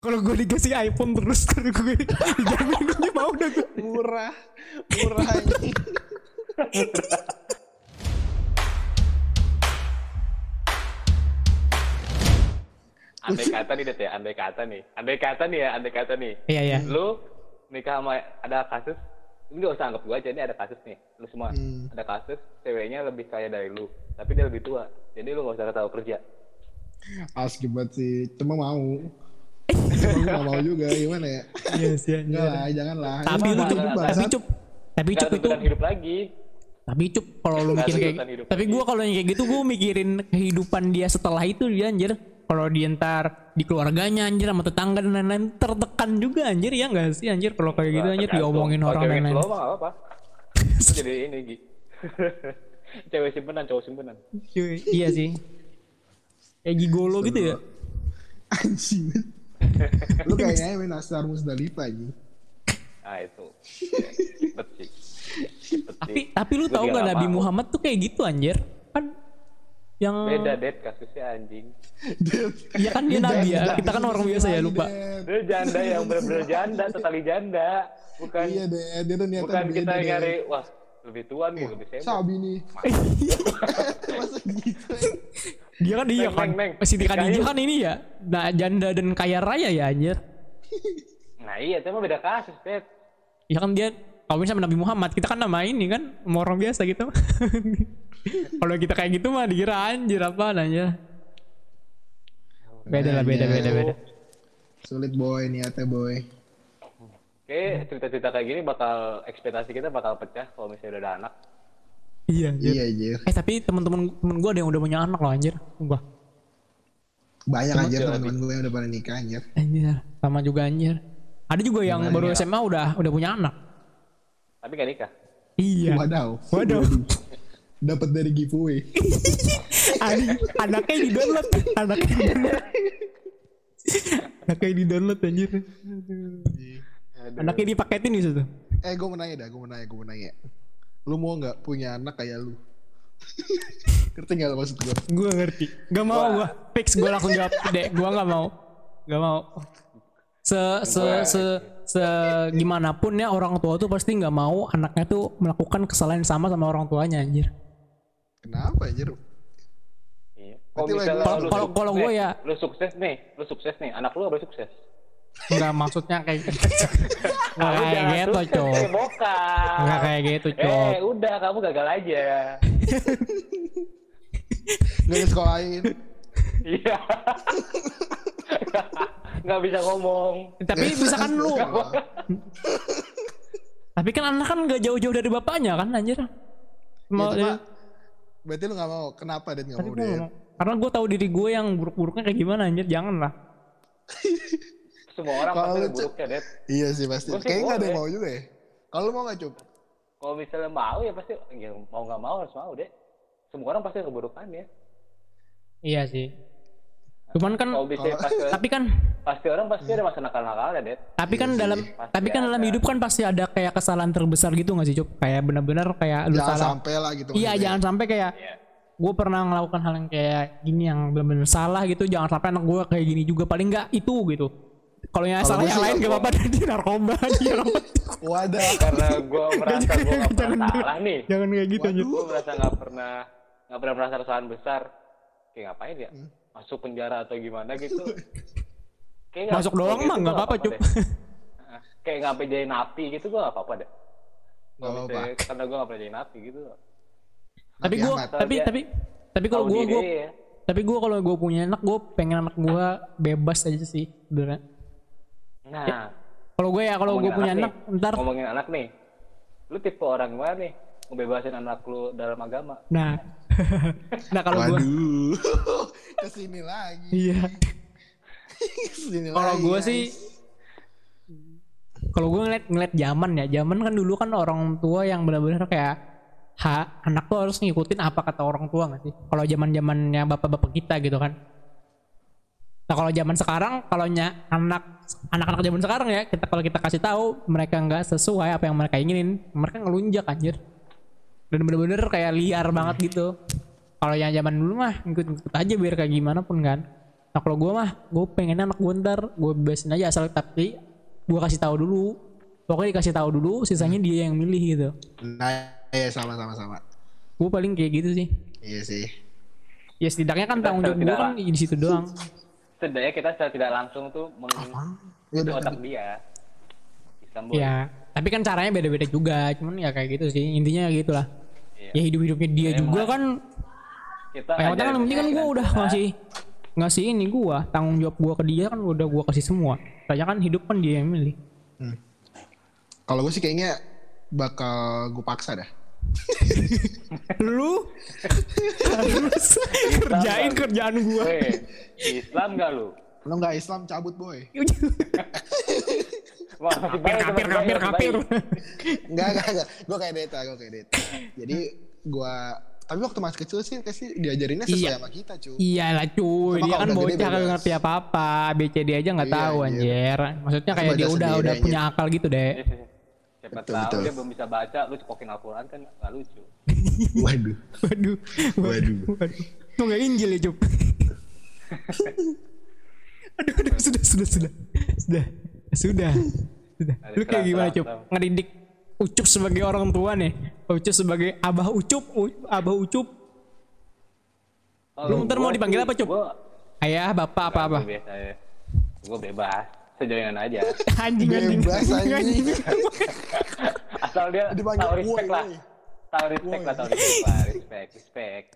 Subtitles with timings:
[0.00, 3.66] Kalau gue dikasih iPhone terus terus gue dijamin gue mau dah gue.
[3.84, 4.32] murah
[4.96, 5.70] murah ini
[13.20, 14.10] Andai kata nih, Det ya.
[14.16, 14.80] Andai kata nih.
[14.96, 16.32] Andai kata nih ya, andai kata nih.
[16.48, 16.78] Iya iya.
[16.88, 17.20] Lu
[17.68, 18.96] nikah sama ada kasus,
[19.52, 20.96] ini gak usah anggap gua aja, ini ada kasus nih.
[21.20, 21.92] Lu semua, Hmm.
[21.92, 23.86] ada kasus, ceweknya lebih kaya dari lu.
[24.16, 24.88] Tapi dia lebih tua.
[25.12, 26.16] Jadi lu gak usah ketawa kerja.
[27.32, 29.00] asli banget sih cuma mau
[29.72, 31.42] cuma gue gak mau juga gimana ya
[31.76, 34.42] Iya sih enggak lah janganlah Tapi Emang lu cup, tapi cup,
[34.94, 36.18] tapi cup itu, hidup lagi.
[36.80, 38.16] tapi cup kalau lu Nggak mikir kayak,
[38.50, 42.18] tapi gue kalau yang kayak gitu gue mikirin kehidupan dia setelah itu dia anjir.
[42.44, 47.14] Kalau dia ntar di keluarganya anjir sama tetangga dan lain-lain tertekan juga anjir ya enggak
[47.14, 49.38] sih anjir kalau kayak gitu anjir diomongin orang dan lain-lain.
[49.38, 49.90] apa-apa.
[50.58, 51.56] Itu jadi ini, Gi.
[53.14, 54.16] Cewek simpenan, cowok simpenan.
[54.90, 55.30] Iya sih.
[56.60, 57.56] Kayak gigolo gitu ya.
[58.50, 59.14] anjing
[60.28, 62.08] lu kayaknya main Asar Musdalifah aja
[63.00, 63.46] Ah, itu.
[63.64, 64.86] Sih.
[65.58, 65.80] Sih.
[65.88, 67.26] Tapi tapi lu juga gak nggak Nabi.
[67.26, 68.54] Muhammad tuh kayak gitu anjir?
[68.92, 69.16] Kan
[69.98, 70.78] yang Beda, Det.
[70.84, 71.74] Kasusnya anjing.
[72.76, 73.74] Iya kan dia nabi ya.
[73.74, 74.86] Kita kan orang biasa ya lupa.
[75.26, 77.70] Dia janda yang bener-bener janda, totali janda.
[78.20, 80.64] Bukan iya deh dia tuh niatan bukan kita nyari, wah
[81.00, 82.04] lebih tua nih, lebih sibuk.
[82.04, 82.58] sabi nih
[84.20, 85.12] masa gitu ya?
[85.80, 86.48] Dia kan iya kan.
[86.84, 88.04] Siti Khadijah kan ini ya.
[88.20, 90.20] Nah, janda dan kaya raya ya anjir.
[91.40, 92.84] Nah iya, itu mah beda kasus, Det.
[93.48, 93.88] Ya kan dia
[94.28, 97.08] kalau misalnya Nabi Muhammad, kita kan nama ini kan sama orang biasa gitu.
[98.60, 101.00] kalau kita kayak gitu mah dikira anjir apa aja.
[102.84, 103.94] Beda lah, beda, beda, beda.
[104.84, 106.24] sulit boy niatnya boy
[107.50, 111.32] Oke, cerita-cerita kayak gini bakal ekspektasi kita bakal pecah kalau misalnya udah ada anak.
[112.30, 112.70] Iya, anjir.
[112.70, 115.54] iya anjir Eh tapi teman-teman temen gue ada yang udah punya anak loh anjir.
[115.82, 115.98] Gua.
[117.42, 120.94] banyak Cuma- anjir teman-teman gue yang udah pada nikah anjir Anjir, sama juga anjir.
[121.50, 122.34] Ada juga yang Gimana baru ya?
[122.38, 123.54] SMA udah udah punya anak.
[124.62, 125.10] Tapi gak nikah.
[125.58, 125.92] Iya.
[125.98, 126.86] wadaw Waduh.
[127.90, 128.78] dapat dari giveaway
[130.06, 132.62] An- anaknya di download, anaknya di download.
[134.46, 135.50] anaknya di download anjir.
[137.20, 138.42] Anaknya dipaketin di situ.
[138.80, 140.30] eh gue mau nanya dah gue mau nanya gue mau nanya
[141.02, 142.56] lu mau nggak punya anak kayak lu
[144.14, 145.66] ngerti nggak lo maksud gue Gue ngerti.
[145.88, 146.46] Gak mau gue.
[146.72, 147.52] Fix gue langsung jawab.
[147.68, 148.46] Dek, gue gak mau.
[149.04, 149.38] Gak mau.
[150.40, 151.42] Se se se
[151.84, 152.02] se
[152.50, 156.48] gimana pun ya orang tua tuh pasti nggak mau anaknya tuh melakukan kesalahan yang sama
[156.48, 157.52] sama orang tuanya anjir.
[158.40, 159.12] kenapa anjir
[160.32, 160.56] Iya.
[160.72, 164.70] Kalau Kalau- gua ya- lu sukses nih, lu sukses nih, anak lu apa sukses?
[165.50, 166.58] Enggak maksudnya kayak gitu.
[167.58, 168.70] Nggak Lu kayak gitu, sukses cok.
[168.70, 169.78] nih, bokap.
[169.82, 170.90] Nggak kayak gitu, cok.
[170.94, 172.22] Eh, udah kamu gagal aja.
[175.10, 175.82] gak ada sekolahin
[176.62, 176.96] Iya.
[179.44, 180.34] Nggak bisa ngomong.
[180.62, 181.50] Tapi misalkan lu
[183.90, 186.20] Tapi kan anak kan gak jauh-jauh dari bapaknya kan anjir.
[187.10, 187.66] Mau, ya, cuma,
[188.46, 190.30] berarti lu gak mau kenapa dan gak tapi mau
[190.60, 193.32] karena gue tahu diri gue yang buruk-buruknya kayak gimana anjir jangan lah.
[195.20, 196.40] Semua orang Kalau pasti buruknya, Det.
[196.66, 198.40] iya sih pasti sih kayaknya gak ada yang mau juga ya
[198.88, 199.54] kalau mau gak cup
[200.16, 202.88] Kalau misalnya mau ya pasti ya mau nggak mau harus mau, deh.
[203.46, 204.64] Semua orang pasti ada keburukannya.
[205.80, 206.28] Iya sih.
[207.30, 208.82] Cuman kan bisa kalau- pasti, tapi kan
[209.22, 210.96] pasti orang pasti ada masa nakal-nakalnya, Det.
[211.14, 212.66] tapi kan dalam Pasti tapi kan dalam ada.
[212.66, 215.08] hidup kan pasti ada kayak kesalahan terbesar gitu gak sih Cuk?
[215.16, 216.68] Kayak benar-benar kayak lu jangan salah.
[216.74, 217.62] sampai lah gitu Iya maksudnya.
[217.62, 218.52] jangan sampai kayak Iya.
[218.98, 222.80] gue pernah melakukan hal yang kayak gini yang benar-benar salah gitu jangan sampai anak gue
[222.90, 224.46] kayak gini juga paling nggak itu gitu
[225.10, 227.78] kalau yang salah yang lain gak apa-apa dia narkoba dia apa
[228.20, 231.18] wadah Karena gue merasa gue jangan pernah salah nih.
[231.26, 233.14] jangan kayak gitu anjir Gue merasa nggak pernah
[233.66, 234.80] nggak pernah merasa kesalahan besar.
[235.50, 236.10] Kayak ngapain ya?
[236.10, 236.28] Hmm.
[236.50, 238.02] Masuk penjara atau gimana gitu.
[239.32, 240.80] Kayak masuk doang gitu mah nggak apa-apa Cuk deh.
[240.80, 241.80] Heeh.
[242.00, 243.88] Kayak ngapain jadi napi gitu gue nggak apa-apa deh.
[244.76, 245.06] Apa-apa.
[245.26, 246.60] bisa- Karena gue nggak pernah jadi napi gitu.
[247.76, 248.80] tapi gue tapi tapi
[249.30, 250.28] tapi kalau gue gue ya.
[250.62, 254.60] tapi gue kalau gue punya anak gue pengen anak gue bebas aja sih sebenarnya
[255.70, 256.10] Nah,
[256.58, 258.12] kalau gue ya kalau gue punya anak nih, ntar.
[258.18, 258.86] Ngomongin anak nih.
[259.70, 260.72] Lu tipe orang gimana nih?
[261.10, 262.74] Ngebebasin anak lu dalam agama.
[262.90, 263.16] nah.
[264.34, 265.34] Nah kalau gue waduh.
[266.22, 267.08] Ke sini lagi.
[267.12, 267.48] Iya.
[269.32, 270.00] Kalau gue sih
[272.10, 273.46] kalau gue ngeliat ngeliat zaman ya.
[273.60, 275.96] Zaman kan dulu kan orang tua yang benar-benar kayak
[276.60, 279.12] ha anak tuh harus ngikutin apa kata orang tua nggak sih?
[279.28, 281.32] Kalau zaman zamannya bapak-bapak kita gitu kan
[282.90, 284.82] nah kalau zaman sekarang kalau anak
[285.30, 288.98] anak-anak zaman sekarang ya kita kalau kita kasih tahu mereka nggak sesuai apa yang mereka
[288.98, 290.58] inginin mereka ngelunjak anjir
[291.54, 293.38] dan bener-bener kayak liar banget gitu
[294.02, 296.82] kalau yang zaman dulu mah ikut-ikut aja biar kayak gimana pun kan
[297.30, 300.74] Nah kalau gue mah, gue pengennya anak gue ntar gue bebasin aja asal tapi
[301.26, 302.18] gue kasih tahu dulu.
[302.66, 304.88] Pokoknya dikasih tahu dulu, sisanya dia yang milih gitu.
[305.26, 306.78] Nah, iya sama sama sama.
[307.34, 308.26] Gue paling kayak gitu sih.
[308.62, 309.06] Iya sih.
[309.98, 312.06] Ya setidaknya kan tanggung jawab gue kan di situ doang.
[312.80, 314.50] Setidaknya kita secara tidak langsung tuh meng
[315.30, 315.54] Ya udah.
[315.60, 316.18] otak dia.
[317.22, 317.52] Istanbul.
[317.54, 317.74] Ya,
[318.10, 319.52] tapi kan caranya beda-beda juga.
[319.54, 320.56] Cuman ya kayak gitu sih.
[320.56, 321.26] Intinya gitulah.
[321.76, 321.90] Iya.
[321.94, 323.22] Ya hidup-hidupnya dia Ya, juga kan.
[324.30, 325.78] Kita Yang penting kan, penting kan gue udah kita.
[325.78, 326.06] ngasih
[326.70, 329.74] ngasih ini gue tanggung jawab gue ke dia kan udah gue kasih semua.
[330.06, 331.34] Soalnya kan hidup kan dia yang milih.
[333.04, 333.74] Kalau gue sih kayaknya
[334.30, 334.74] bakal
[335.10, 335.66] gue paksa dah.
[337.38, 337.88] Lu
[338.86, 339.46] harus
[339.98, 341.24] kerjain kerjaan gue.
[341.24, 341.52] Weh,
[341.98, 342.88] Islam gak lu?
[343.20, 344.38] Lo nggak Islam cabut boy.
[346.60, 348.14] Wah, Kapir, kapir, kapir.
[348.20, 348.36] baik.
[349.08, 349.66] Enggak enggak enggak.
[349.80, 350.98] Gue kayak Deta, gue kayak Deta.
[351.34, 351.58] Jadi
[352.02, 352.34] gue
[352.82, 354.98] tapi waktu masih kecil sih kasih diajarinnya sesuai Iya.
[354.98, 355.54] sama kita cuy.
[355.56, 359.66] Iyalah cuy, Cuma dia kan bocah kagak ngerti apa-apa, BCD aja nggak Iya, tahu iya.
[359.70, 360.18] anjir.
[360.42, 362.52] Maksudnya kayak dia udah udah punya akal gitu deh.
[363.50, 364.00] Siapa Betul, tahu betul.
[364.06, 366.42] dia belum bisa baca, lu cekokin Al-Quran kan gak lucu.
[367.18, 367.56] Waduh.
[367.82, 368.16] Waduh,
[368.54, 368.96] Waduh.
[369.18, 369.38] waduh.
[369.74, 370.56] Lu nggak injil ya Cup?
[373.40, 374.52] aduh, aduh, sudah, sudah, sudah,
[375.02, 375.24] sudah,
[375.74, 376.12] sudah,
[376.78, 376.96] sudah.
[377.18, 378.06] Lu kayak gimana keras.
[378.14, 378.48] Ngedidik
[379.00, 380.30] Ucup sebagai orang tua nih,
[380.70, 382.04] Ucup sebagai abah Ucup,
[382.46, 383.06] abah Ucup,
[385.00, 386.06] Lu ntar mau dipanggil apa, Cup?
[386.06, 386.36] Gua,
[386.84, 387.78] ayah, bapak, apa apa?
[387.82, 388.34] Gua biasa ya.
[389.00, 389.64] Gue bebas,
[390.00, 390.60] sejoinan aja.
[391.04, 392.44] Anjing, anjing, Bebas, anjing.
[394.08, 395.44] Asal dia tahu respect woi, lah.
[396.10, 398.46] Tahu respect lah, tahu respect lah, respect, respect.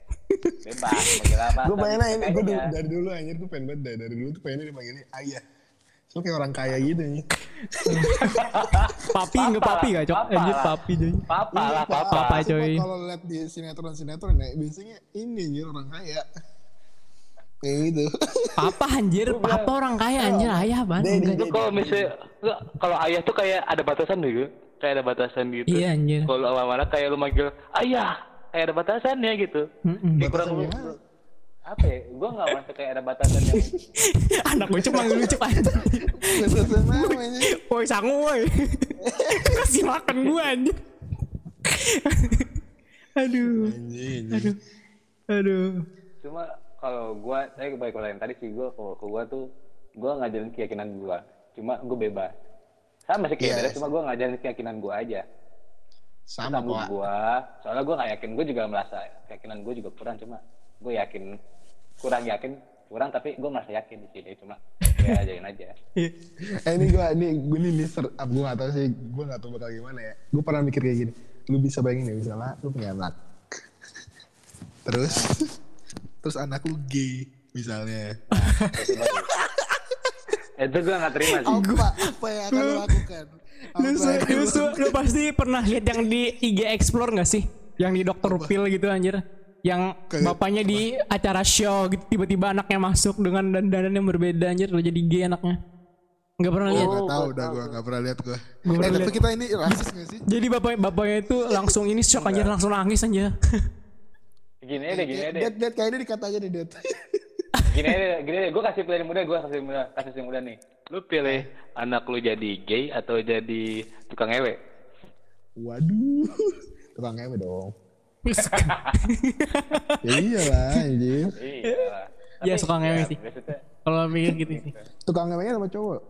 [0.65, 1.05] Bebas,
[1.37, 1.63] apa?
[1.69, 2.67] Gue pengennya ini, gue aja.
[2.73, 3.95] dari dulu anjir gue pengen banget dah.
[4.01, 5.45] Dari dulu tuh pengennya dipanggilnya ayah.
[6.09, 7.25] So kayak orang kaya gitu nih.
[9.17, 10.17] Papi nggak papi gak Cok?
[10.17, 11.13] Papa Anjir papi coy.
[11.27, 12.19] Papa lah, papa.
[12.31, 12.73] Papa, coy.
[12.79, 16.23] Kalau lihat di sinetron-sinetron ya, biasanya ini anjir orang kaya.
[17.65, 18.05] Kayak gitu.
[18.61, 21.35] Papa anjir, papa orang kaya anjir, ayah Enggak.
[21.35, 24.47] Itu kalau misalnya, enggak, kalau ayah tuh kayak ada batasan gitu.
[24.79, 25.67] Kayak ada batasan gitu.
[25.67, 26.23] Iya anjir.
[26.23, 27.49] Kalau mana kayak lu manggil
[27.83, 28.15] ayah,
[28.55, 29.63] kayak ada batasannya gitu.
[29.83, 30.23] Mm-mm.
[30.23, 30.49] Kayak kurang
[31.65, 31.99] apa ya?
[32.13, 33.57] Gua nggak merasa kayak ada batasan yang
[34.53, 35.73] Anak gue cuma manggil lucu aja.
[36.45, 37.41] Batasan namanya.
[37.73, 38.41] Woi sangu woi.
[39.65, 40.77] Kasih makan gua anjir.
[43.17, 43.73] aduh,
[44.37, 44.55] aduh,
[45.33, 45.71] aduh.
[46.21, 46.45] cuma
[46.85, 49.49] kalau gua saya baik yang tadi sih gua kalau ke gua tuh
[49.97, 51.25] gua ngajarin keyakinan gua
[51.57, 52.37] cuma gua bebas
[53.09, 53.57] sama sih kayak Yes.
[53.57, 55.25] beda, cuma gua ngajarin keyakinan gua aja
[56.29, 58.97] Sama gua soalnya gua nggak yakin gua juga merasa
[59.33, 60.37] keyakinan gua juga kurang cuma
[60.85, 61.41] gua yakin
[62.05, 62.53] kurang yakin
[62.93, 64.61] kurang tapi gua merasa yakin di sini cuma
[65.01, 68.93] ya ajarin aja Eh ini gue ini gue ini nih ser, gue gak tau sih
[68.93, 70.15] gue gak tau bakal gimana ya.
[70.33, 71.13] Gue pernah mikir kayak gini.
[71.53, 73.15] Lu bisa bayangin ya misalnya lu punya anak.
[74.89, 75.13] Terus
[76.25, 78.17] terus anak lu gay misalnya.
[80.65, 83.25] itu gua nggak terima sih Apa apa yang akan lu lakukan?
[83.29, 87.45] Lu, Apa lu, lu lu pasti pernah lihat yang di IG Explore gak sih?
[87.77, 89.21] Yang di Dokter Pil gitu anjir.
[89.61, 94.73] Yang Kayak bapaknya di acara show gitu tiba-tiba anaknya masuk dengan dandanan yang berbeda anjir
[94.73, 95.61] lo jadi gay anaknya.
[96.41, 96.89] Nggak pernah lihat.
[96.89, 98.39] Gak tau udah gue gak pernah lihat gue.
[98.41, 100.25] Gua Eh pernah tapi kita ini rasis gak sih?
[100.25, 103.37] Jadi bapak bapaknya itu langsung ini shock anjir langsung nangis anjir.
[104.65, 106.69] gini aja deh gini aja deh Dead, dead kayaknya dikata aja nih Dead.
[107.77, 110.41] gini aja deh, gini aja gue kasih pilihan muda gue kasih muda kasih yang muda
[110.41, 110.57] nih
[110.89, 111.41] lu pilih
[111.73, 113.65] anak lu jadi gay atau jadi
[114.09, 114.55] tukang ewe
[115.55, 116.27] Waduh.
[116.95, 117.71] Tukang ngewe dong.
[120.07, 121.31] ya iyalah anjir.
[121.39, 122.07] iya
[122.43, 123.19] Iya, suka ngewe ya, sih.
[123.83, 124.73] Kalau mikir gitu sih.
[125.07, 126.01] Tukang ngewenya sama cowok.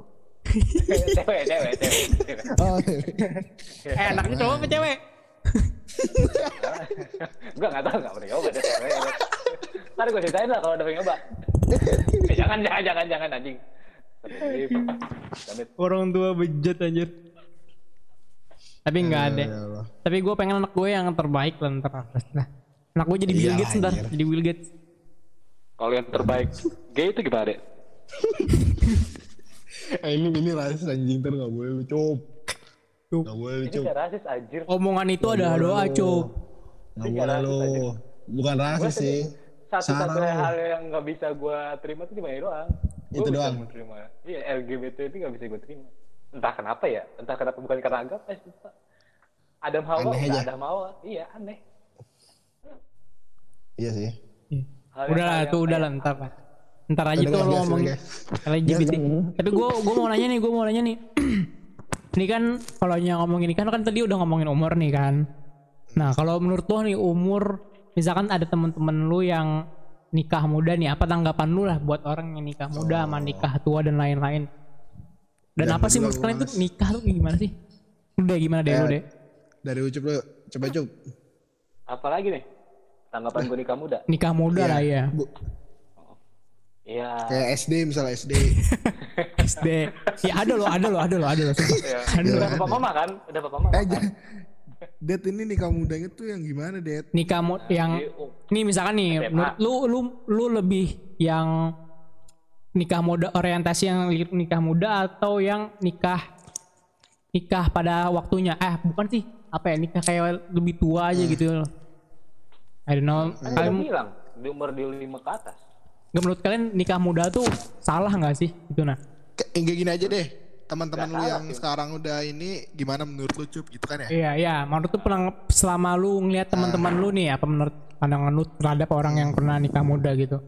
[0.45, 2.76] cewek cewek cewek Oh,
[3.85, 4.99] Eh anaknya cowok apa cewek?
[7.55, 8.93] Gue nggak tahu nggak pernah nyoba deh cewek
[9.95, 11.15] ntar gue ceritain lah kalau udah nyoba
[12.27, 13.59] eh, jangan jangan jangan jangan anjing
[15.77, 17.13] Orang tua bejat anjir.
[18.81, 19.45] Tapi nggak ada.
[19.45, 19.85] ya Allah.
[20.01, 22.09] Tapi gue pengen anak gue yang terbaik lah ntar.
[22.33, 22.49] Nah,
[22.95, 24.69] anak gue jadi Bill Iya, Gates ntar, jadi Bill Gates.
[25.75, 26.49] kalau yang terbaik
[26.95, 27.59] gay itu gimana deh
[30.01, 32.17] Eh ini ini rasis anjing ter gak boleh lu cop.
[33.14, 33.23] Cop.
[33.30, 33.85] Gak boleh lu ini cop.
[33.87, 36.25] gak rasis anjir Omongan itu adalah doa, cup.
[36.99, 37.59] Gak boleh lu.
[38.25, 39.21] Bukan rasis sih.
[39.71, 42.68] satu-satunya hal yang nggak bisa gue terima itu cuma ini doang
[43.11, 43.54] Itu doang.
[44.23, 45.87] iya LGBT itu nggak bisa gue terima
[46.30, 48.71] entah kenapa ya entah kenapa bukan karena agama eh susah
[49.59, 50.40] Adam Hawa Aneh aja.
[50.47, 51.59] Adam Hawa iya aneh
[53.75, 54.11] Iya sih.
[54.94, 56.30] Hal Udah lah, itu udah lah ntar lah.
[56.87, 57.80] Ntar aja tuh lo ngomong
[59.35, 60.97] Tapi gue gue mau nanya nih, gue mau nanya nih.
[62.14, 62.42] ini kan
[62.78, 65.26] kalau yang ngomongin ini kan kan tadi udah ngomongin umur nih kan.
[65.94, 67.59] Nah kalau menurut lo nih umur,
[67.92, 69.66] misalkan ada temen-temen lu yang
[70.11, 73.83] nikah muda nih apa tanggapan lu lah buat orang yang nikah muda sama nikah tua
[73.83, 74.47] dan lain-lain
[75.52, 77.50] dan, Dan apa sih menurut kalian tuh nikah tuh gimana sih
[78.14, 79.02] udah gimana deh lu Eh, deh
[79.61, 80.18] Dari ucup lu,
[80.50, 80.87] coba cup.
[81.85, 82.42] Apalagi nih?
[83.09, 83.99] Tanggapan gue nikah muda.
[84.06, 84.71] nikah muda Iya.
[84.71, 85.25] lah ya Bu,
[86.85, 87.11] Iya.
[87.25, 88.33] kayak SD misalnya SD.
[89.41, 89.69] SD
[90.29, 91.57] ya ada loh ada loh ada loh ada loh.
[91.57, 91.99] Iya.
[92.12, 93.09] ada loh Udah bapak mama kan?
[93.25, 93.73] Udah bapak mama.
[93.73, 94.03] eh, kan?
[95.00, 97.09] Det ini nikah mudanya tuh yang gimana, Det?
[97.11, 99.57] nikah mu- yang oh, nih misalkan nih SMA.
[99.59, 101.73] lu lu lu lebih yang
[102.71, 104.00] nikah muda orientasi yang
[104.31, 106.21] nikah muda atau yang nikah
[107.31, 111.69] nikah pada waktunya eh bukan sih apa ya nikah kayak lebih tua aja gitu loh
[112.85, 115.57] I don't know Kan bilang di umur di lima ke atas.
[116.14, 117.42] Nggak menurut kalian nikah muda tuh
[117.78, 118.94] salah nggak sih gitu nah
[119.35, 120.26] Kayak enggak gini aja deh.
[120.64, 121.59] Teman-teman lu yang sih.
[121.59, 124.09] sekarang udah ini gimana menurut lu cup gitu kan ya?
[124.09, 128.42] iya iya menurut tuh pernah selama lu ngeliat teman-teman lu nih apa menurut pandangan lu
[128.54, 130.38] terhadap orang yang pernah nikah muda gitu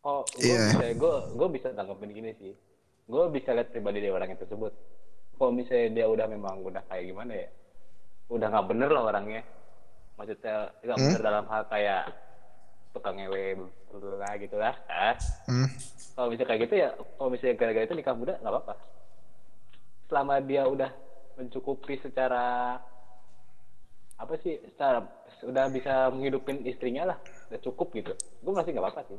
[0.00, 0.72] Oh, gue Iya.
[0.72, 2.52] bisa, gue, gue bisa tanggapin gini sih.
[3.04, 4.72] Gue bisa lihat pribadi dari orang yang tersebut.
[5.34, 7.48] Kalau misalnya dia udah memang udah kayak gimana ya,
[8.28, 9.42] udah nggak bener lah orangnya.
[10.14, 12.02] Maksudnya nggak bener dalam hal kayak
[12.92, 13.58] tukang ngewe
[14.18, 14.74] lah gitu lah.
[14.88, 15.16] Ah.
[15.48, 15.68] Hmm.
[16.18, 18.74] Kalau misalnya kayak gitu ya, kalau misalnya gara-gara itu nikah muda nggak apa-apa.
[20.10, 20.90] Selama dia udah
[21.38, 22.74] mencukupi secara
[24.18, 25.06] apa sih, secara
[25.46, 27.18] udah bisa menghidupin istrinya lah,
[27.52, 28.12] udah cukup gitu.
[28.42, 29.18] Gue masih nggak apa-apa sih,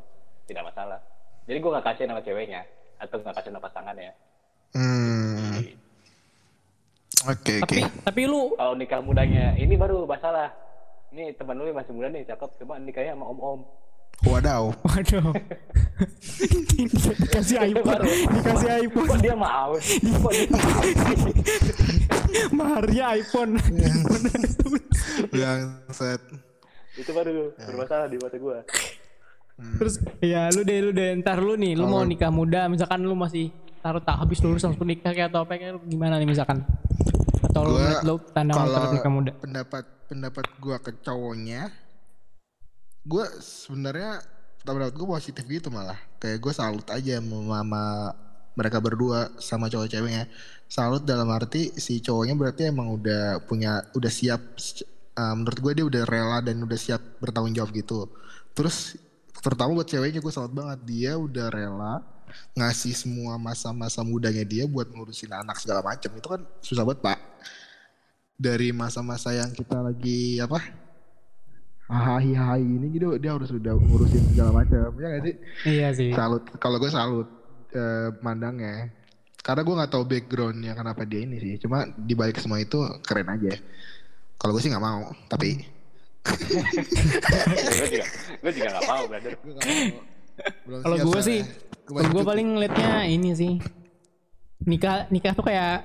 [0.51, 0.99] tidak masalah.
[1.47, 2.61] Jadi gue nggak kasih nama ceweknya
[2.99, 4.13] atau nggak kasih nama pasangannya.
[4.75, 5.59] Hmm.
[7.27, 7.67] Oke, oke.
[7.67, 10.51] tapi tapi lu Kalau nikah mudanya ini baru masalah.
[11.09, 13.59] Ini teman lu yang masih muda nih, cakep, cuma nikahnya sama om-om.
[14.19, 14.75] Wadaw.
[14.83, 15.31] waduh
[17.23, 19.71] dikasih iPhone dikasih iPhone Kok dia mau?
[20.27, 20.81] Kok dia mau?
[22.51, 23.55] maharnya iPhone
[25.39, 26.19] yang set.
[26.99, 28.57] Itu baru bermasalah di mata gue.
[29.79, 33.15] Terus ya lu deh lu deh ntar lu nih lu mau nikah muda misalkan lu
[33.15, 36.63] masih taruh tak habis lulus langsung nikah kayak atau apa kayak gimana nih misalkan
[37.43, 39.31] atau Gua menurut lu pandangan kalau terhadap muda?
[39.39, 41.61] pendapat pendapat gua ke cowoknya
[43.07, 44.21] gua sebenarnya
[44.61, 45.97] pendapat gua positif gitu malah.
[46.19, 47.85] Kayak gua salut aja sama,
[48.59, 50.27] mereka berdua sama cowok ceweknya
[50.69, 54.41] salut dalam arti si cowoknya berarti emang udah punya udah siap
[55.17, 58.05] eh, menurut gue dia udah rela dan udah siap bertanggung jawab gitu.
[58.53, 58.99] Terus
[59.39, 60.79] terutama buat ceweknya gue salut banget.
[60.85, 62.03] Dia udah rela
[62.55, 67.19] ngasih semua masa-masa mudanya dia buat ngurusin anak segala macam itu kan susah banget pak.
[68.39, 70.59] Dari masa-masa yang kita lagi apa
[71.89, 75.35] hai hai ini gitu dia harus udah ngurusin segala macam ya gak sih?
[75.65, 76.09] Iya sih.
[76.13, 76.45] Salut.
[76.61, 77.27] Kalau gue salut
[77.73, 78.93] eh, mandangnya
[79.39, 81.53] karena gue nggak tahu backgroundnya kenapa dia ini sih.
[81.57, 83.57] Cuma di balik semua itu keren aja.
[84.37, 85.65] Kalau gue sih nggak mau tapi
[86.29, 88.05] gue juga,
[88.43, 89.33] gue juga nggak mau, brother.
[90.83, 91.39] Kalau gue sih
[91.85, 93.53] Gua kalau gue paling ngeliatnya ini sih
[94.61, 95.81] nikah nikah tuh kayak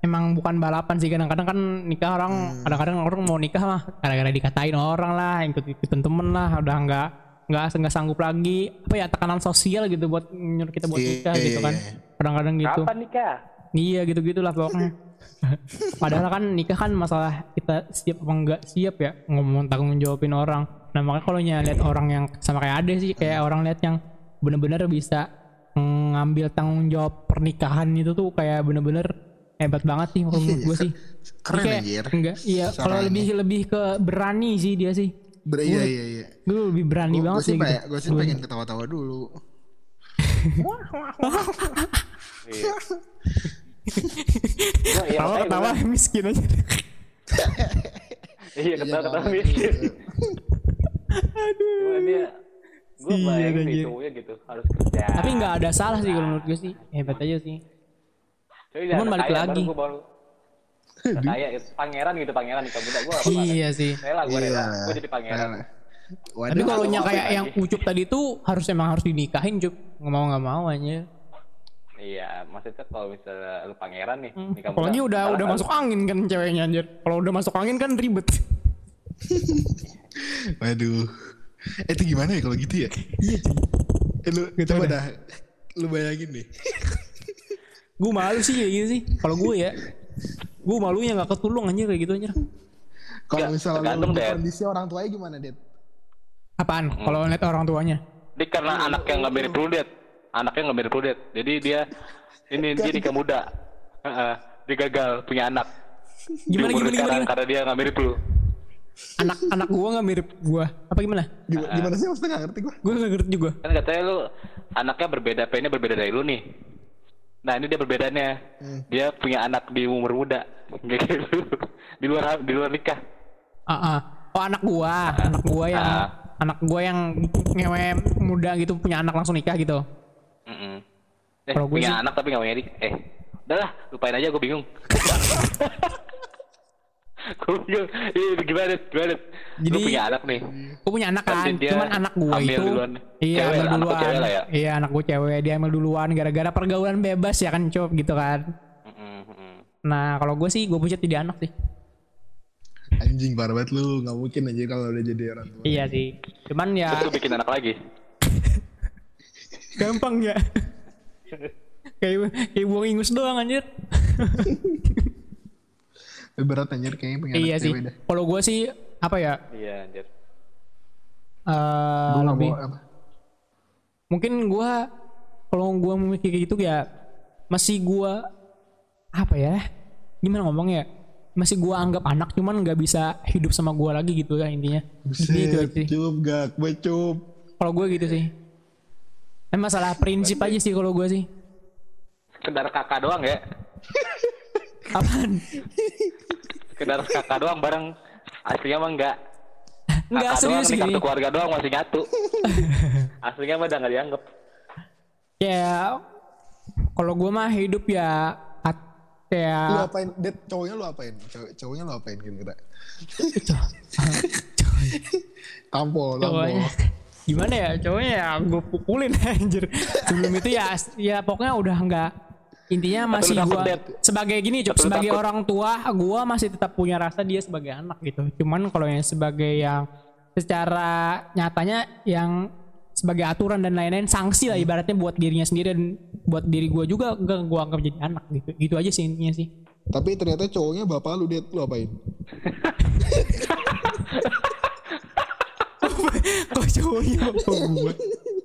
[0.00, 2.62] emang bukan balapan sih kadang-kadang kan nikah orang Hmm.
[2.66, 7.08] kadang-kadang orang mau nikah mah gara-gara dikatain orang lah ikut ikutan temen lah udah nggak
[7.44, 11.34] nggak nggak sanggup lagi apa ya tekanan sosial gitu buat nyuruh kita buat Iya, nikah
[11.36, 11.92] iya, gitu kan iya.
[12.16, 13.34] kadang-kadang gitu Kapan nikah?
[13.74, 14.90] Iya gitu gitulah pokoknya.
[16.02, 20.62] Padahal kan nikah kan masalah kita siap apa enggak siap ya ngomong tanggung jawabin orang.
[20.94, 23.98] Nah makanya kalau lihat orang yang sama kayak Ade sih kayak orang lihat yang
[24.38, 25.26] bener-bener bisa
[25.74, 29.02] ngambil tanggung jawab pernikahan itu tuh kayak bener-bener
[29.56, 30.90] hebat banget sih menurut Iya, gue ke- sih.
[31.40, 32.04] keren Kayak anjir.
[32.08, 35.10] Enggak, iya kalau lebih lebih ke berani sih dia sih.
[35.42, 37.84] Ber- iya iya iya Gue lebih berani gue banget sih sih gitu.
[37.84, 39.28] gue sih pengen ketawa-tawa dulu
[42.44, 42.72] Iya.
[44.86, 46.44] Gua, iya, Tawa ketawa gua- miskin aja.
[48.54, 49.74] Iya, ketawa ketawa Iya, miskin.
[51.54, 52.26] Cuma dia,
[52.94, 55.04] gue Iya, gitu harus kerja.
[55.12, 56.72] Tapi nggak ada salah sih kalau menurut gue sih.
[56.90, 57.56] Hebat aja sih.
[58.70, 59.62] Cuy, Cuman anak balik kaya, lagi.
[59.62, 59.98] Baru gue baru
[61.04, 63.92] kayak pangeran gitu pangeran nikah muda gue Iya sih.
[64.00, 64.82] rela gue rela Iya.
[64.88, 65.48] gue jadi pangeran.
[66.04, 70.10] Tapi Waduh, kalau nya kayak yang ucup tadi tuh harus emang harus dinikahin cup nggak
[70.10, 71.04] mau nggak mau aja.
[71.96, 76.18] iya maksudnya kalau misalnya lu pangeran nih nikah muda Pokoknya udah udah masuk angin kan
[76.24, 76.84] ceweknya anjir.
[77.00, 78.28] Kalau udah masuk angin kan ribet.
[80.60, 81.06] Waduh.
[81.88, 82.90] Eh, itu gimana ya kalau gitu ya?
[83.20, 83.40] Iya.
[84.24, 85.04] Eh, lu coba dah.
[85.80, 86.46] Lu bayangin nih.
[88.00, 89.00] gue malu sih kayak gitu sih.
[89.22, 89.70] Kalau gue ya,
[90.60, 92.32] gue malunya nggak ketulung anjir kayak gitu anjir.
[93.24, 95.56] Kalau misalnya lu kondisi orang tuanya gimana, Det?
[96.60, 96.92] Apaan?
[96.92, 97.96] Kalau lihat orang tuanya.
[98.34, 99.86] Dia karena anaknya nggak mirip lu det
[100.34, 101.80] anaknya nggak mirip lu det jadi dia
[102.50, 103.40] ini dia nikah muda
[104.04, 104.34] Heeh,
[104.68, 105.66] dia gagal punya anak
[106.50, 106.90] Gimana gimana gimana?
[106.90, 107.30] sekarang gimana?
[107.30, 108.12] karena dia nggak mirip lu
[109.16, 112.74] anak anak gua nggak mirip gua apa gimana Gimana, gimana sih maksudnya gak ngerti gue?
[112.78, 114.16] gua nggak ngerti juga Kan katanya lu
[114.72, 116.40] anaknya berbeda, pengennya berbeda dari lu nih.
[117.40, 118.28] Nah ini dia perbedaannya.
[118.88, 120.42] Dia punya anak di umur muda.
[120.80, 121.38] Kayak gitu.
[121.96, 122.98] Di luar di luar nikah.
[123.64, 123.98] ah ah.
[124.30, 126.08] oh anak gua anak gua yang Ah.
[126.36, 126.98] anak gua yang
[127.50, 127.84] ngewe
[128.18, 129.78] muda gitu punya anak langsung nikah gitu
[130.44, 130.82] Mm-mm.
[131.44, 132.66] Eh, Kalau gue punya sih- anak tapi gak punya adik.
[132.78, 132.92] Eh,
[133.44, 134.64] udahlah, lupain aja gue bingung.
[137.24, 137.88] gue bingung.
[138.12, 139.14] Ih, gimana, gimana?
[139.14, 140.40] Lu Jadi- punya anak nih.
[140.76, 142.92] gua punya anak kan cuman anak hamil itu duluan.
[143.18, 144.42] iya Cewek, anak lu duluan cewek lah ya?
[144.50, 148.40] iya anak gua cewek dia hamil duluan gara-gara pergaulan bebas ya kan cop gitu kan
[149.82, 151.48] nah kalau gua sih gua punya tiga anak sih
[152.94, 155.62] Anjing parah banget lu, gak mungkin aja kalau udah jadi orang tua.
[155.62, 156.06] iya sih
[156.44, 157.72] cuman ya Terus lu bikin anak lagi.
[159.80, 160.36] gampang ya
[162.00, 162.18] kayak
[162.50, 163.64] kayak buang ingus doang anjir
[166.36, 167.70] berat anjir kayaknya punya iya sih.
[168.04, 168.66] kalau gua sih
[168.98, 169.38] apa ya?
[169.50, 170.04] Iya, anjir.
[171.44, 172.78] eh Gue lebih mau apa.
[174.06, 174.90] mungkin gua
[175.46, 176.88] kalau gua memikir kayak gitu ya
[177.46, 178.26] masih gua
[179.08, 179.62] apa ya?
[180.18, 180.88] Gimana ngomongnya?
[181.32, 184.82] Masih gua anggap anak cuman nggak bisa hidup sama gua lagi gitu ya intinya.
[185.04, 185.86] Gitu Buset, sih.
[185.86, 187.16] cup gak, gue cup.
[187.54, 188.24] kalau gue gitu sih.
[189.48, 191.22] Eh, masalah prinsip aja sih kalau gue sih.
[192.32, 193.38] Sekedar kakak doang ya.
[194.90, 195.40] apaan
[196.68, 197.84] Sekedar kakak doang bareng
[198.42, 199.16] aslinya mah enggak.
[200.10, 202.00] Enggak Kakak serius doang nih, gini kartu keluarga doang masih nyatu.
[203.28, 204.22] aslinya mah udah gak dianggap.
[205.36, 206.00] ya
[206.92, 208.92] kalau gue mah hidup ya at-
[209.34, 210.08] Lu apain?
[210.14, 211.10] Det, cowoknya lu apain?
[211.26, 212.54] Cowok, cowoknya lu apain kira-kira?
[215.68, 216.22] Tampol, tampol.
[216.22, 216.68] cowoknya
[217.24, 219.64] gimana ya cowoknya ya gue pukulin anjir
[220.04, 222.10] sebelum itu ya ya pokoknya udah enggak
[222.72, 223.80] intinya masih Dad?
[224.00, 225.20] sebagai gini cok sebagai takut.
[225.20, 229.52] orang tua gue masih tetap punya rasa dia sebagai anak gitu cuman kalau yang sebagai
[229.60, 229.84] yang
[230.32, 232.48] secara nyatanya yang
[232.94, 237.12] sebagai aturan dan lain-lain sanksi lah ibaratnya buat dirinya sendiri dan buat diri gue juga
[237.18, 239.48] enggak gue anggap jadi anak gitu gitu aja sih intinya sih
[239.84, 241.44] Tapi ternyata cowoknya bapak lu, Det.
[241.52, 241.92] Lu apain?
[246.56, 247.92] kok cowoknya bapak gue